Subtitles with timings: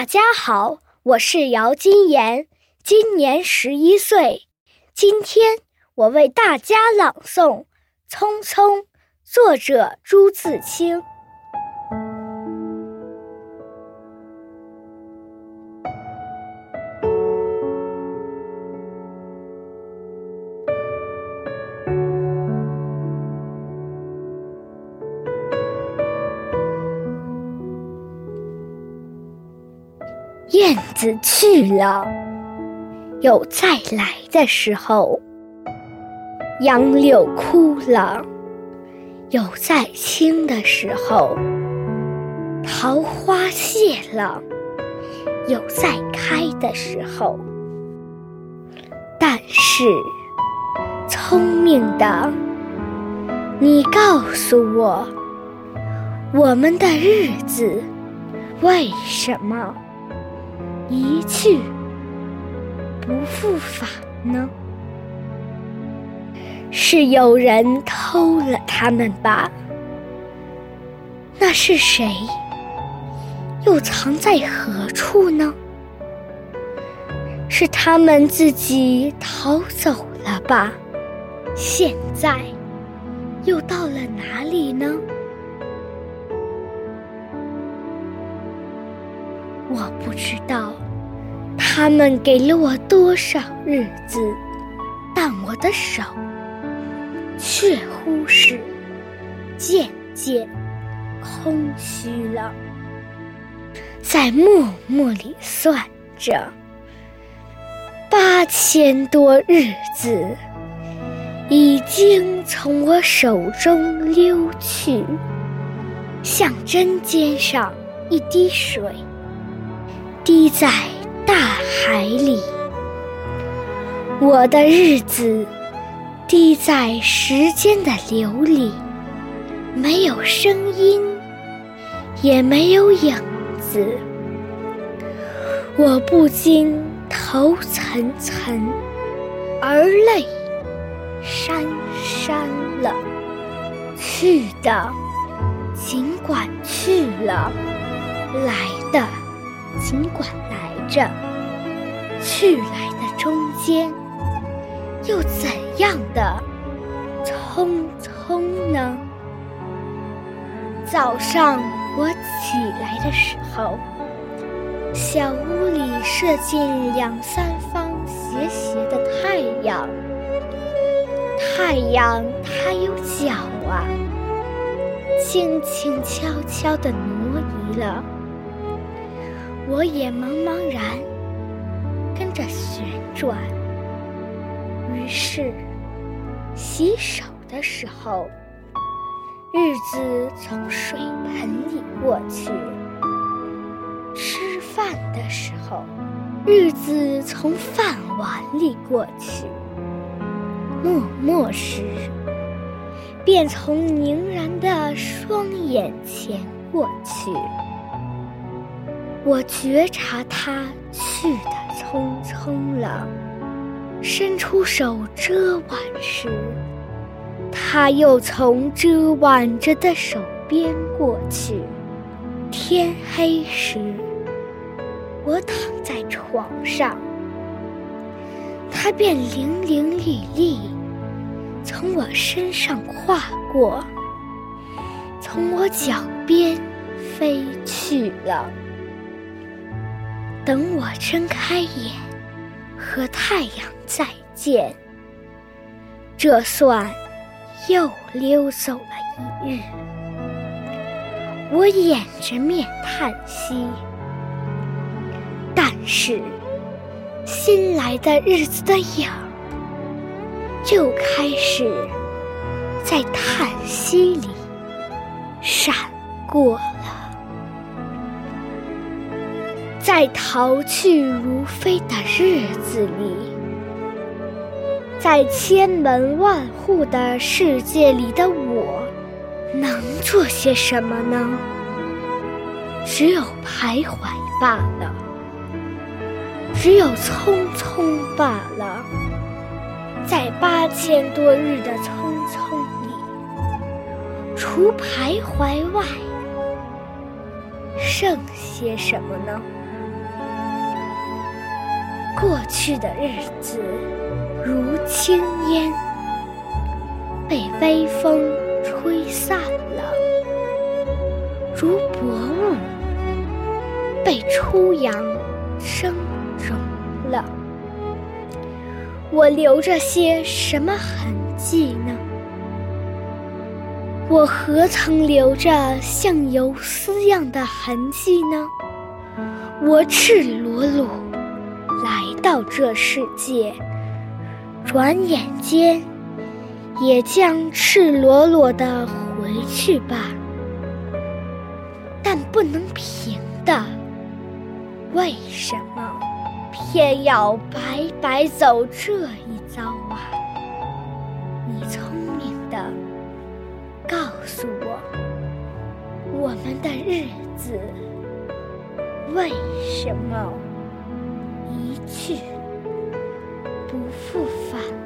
[0.00, 2.46] 大家好，我是姚金妍，
[2.82, 4.46] 今年十一岁。
[4.94, 5.58] 今天
[5.94, 7.64] 我为大家朗诵
[8.10, 8.78] 《匆匆》，
[9.22, 11.02] 作者朱自清。
[30.60, 32.06] 燕子去了，
[33.22, 35.18] 有再来的时候；
[36.60, 38.22] 杨柳枯了，
[39.30, 41.34] 有再青的时候；
[42.62, 44.42] 桃花谢了，
[45.48, 47.40] 有再开的时候。
[49.18, 49.84] 但是，
[51.08, 52.30] 聪明的
[53.58, 55.08] 你，告诉我，
[56.34, 57.82] 我们的日子
[58.60, 59.74] 为什么？
[60.90, 61.58] 一去
[63.00, 63.88] 不复返
[64.24, 64.48] 呢？
[66.72, 69.50] 是有人偷了他们吧？
[71.38, 72.06] 那是谁？
[73.64, 75.54] 又藏在何处呢？
[77.48, 80.72] 是他们自己逃走了吧？
[81.54, 82.38] 现在
[83.44, 84.92] 又到了哪里呢？
[89.70, 90.72] 我不知道
[91.56, 94.18] 他们给了我多少日子，
[95.14, 96.02] 但我的手
[97.38, 98.58] 却乎是
[99.56, 100.48] 渐渐
[101.22, 102.52] 空虚了。
[104.02, 105.78] 在默默里算
[106.18, 106.48] 着，
[108.10, 110.26] 八千多日子
[111.48, 115.04] 已经从我手中溜去，
[116.24, 117.72] 像针尖上
[118.08, 118.82] 一滴水。
[120.22, 120.68] 滴在
[121.26, 122.38] 大海里，
[124.20, 125.46] 我的日子
[126.28, 128.70] 滴在时间的流里，
[129.74, 131.00] 没有声音，
[132.20, 133.16] 也没有影
[133.58, 133.86] 子。
[135.78, 136.78] 我不禁
[137.08, 138.60] 头涔涔，
[139.62, 140.26] 而泪
[141.24, 141.64] 潸
[142.04, 142.94] 潸了。
[143.98, 144.88] 去的
[145.74, 147.50] 尽管去了，
[148.44, 148.54] 来
[148.92, 149.02] 的。
[149.78, 151.08] 尽管来着，
[152.22, 153.90] 去来的中间，
[155.04, 156.42] 又怎样的
[157.24, 158.40] 匆匆
[158.72, 158.96] 呢？
[160.86, 161.60] 早上
[161.96, 163.78] 我起来的时候，
[164.92, 169.88] 小屋里射进两三方斜斜的太阳。
[171.56, 173.32] 太阳它有脚
[173.68, 173.86] 啊，
[175.24, 178.02] 轻轻悄悄地挪移了。
[179.72, 180.98] 我也茫茫然
[182.18, 183.38] 跟着旋转，
[184.92, 185.52] 于是
[186.56, 188.28] 洗手的时候，
[189.54, 192.50] 日子从水盆里过去；
[194.12, 195.84] 吃饭的时候，
[196.44, 199.46] 日子从饭碗里过去；
[200.82, 201.84] 默默时，
[203.24, 206.40] 便从凝然的双眼前
[206.72, 207.30] 过去。
[209.22, 213.06] 我觉察他去的匆匆了，
[214.02, 216.30] 伸出手遮挽时，
[217.52, 221.60] 他又从遮挽着的手边过去。
[222.50, 223.78] 天黑时，
[225.24, 226.96] 我躺在床上，
[228.70, 230.56] 他便伶伶俐俐
[231.62, 233.20] 从我身上跨
[233.52, 233.84] 过，
[235.20, 236.58] 从我脚边
[237.18, 238.50] 飞去了。
[240.50, 241.92] 等我睁开眼，
[242.76, 244.74] 和太阳再见，
[246.16, 246.90] 这算
[247.68, 249.60] 又溜走了一日。
[251.52, 253.64] 我掩着面叹息，
[255.54, 256.20] 但是
[257.24, 259.22] 新来的日子的影儿，
[260.72, 261.72] 又开始
[262.82, 264.28] 在叹息里
[265.40, 265.72] 闪
[266.26, 266.58] 过
[269.82, 273.16] 在逃去如飞的日子里，
[274.98, 278.82] 在千门万户的世界里的我，
[279.54, 281.30] 能做些什么呢？
[282.84, 283.96] 只有徘徊
[284.38, 284.94] 罢了，
[286.54, 288.84] 只有匆匆罢了。
[290.06, 291.88] 在八千多日的匆
[292.28, 292.36] 匆
[292.84, 292.92] 里，
[294.36, 295.82] 除徘徊外，
[297.78, 299.40] 剩些什么呢？
[302.20, 303.58] 过去的日子
[304.44, 305.72] 如轻烟，
[307.26, 308.20] 被微风
[308.62, 309.82] 吹散了；
[311.56, 312.54] 如薄雾，
[314.04, 314.92] 被初阳
[315.58, 315.94] 蒸
[316.38, 317.24] 融了。
[319.10, 321.96] 我留着些什么痕迹呢？
[324.10, 325.50] 我何曾留着
[325.80, 328.46] 像游丝样的痕迹呢？
[329.62, 330.86] 我赤裸裸
[331.82, 333.54] 来到这世界，
[334.64, 335.82] 转眼间
[336.80, 339.96] 也将赤裸裸的回去吧。
[342.02, 343.62] 但不能平的，
[344.92, 345.92] 为什么
[346.52, 350.10] 偏要白白走这一遭啊？
[351.46, 351.82] 你聪
[352.18, 352.64] 明的，
[353.88, 354.78] 告诉我，
[356.12, 357.06] 我们的日
[357.36, 357.58] 子。
[359.14, 359.30] 为
[359.64, 360.32] 什么
[361.58, 362.20] 一去
[363.68, 364.79] 不复返？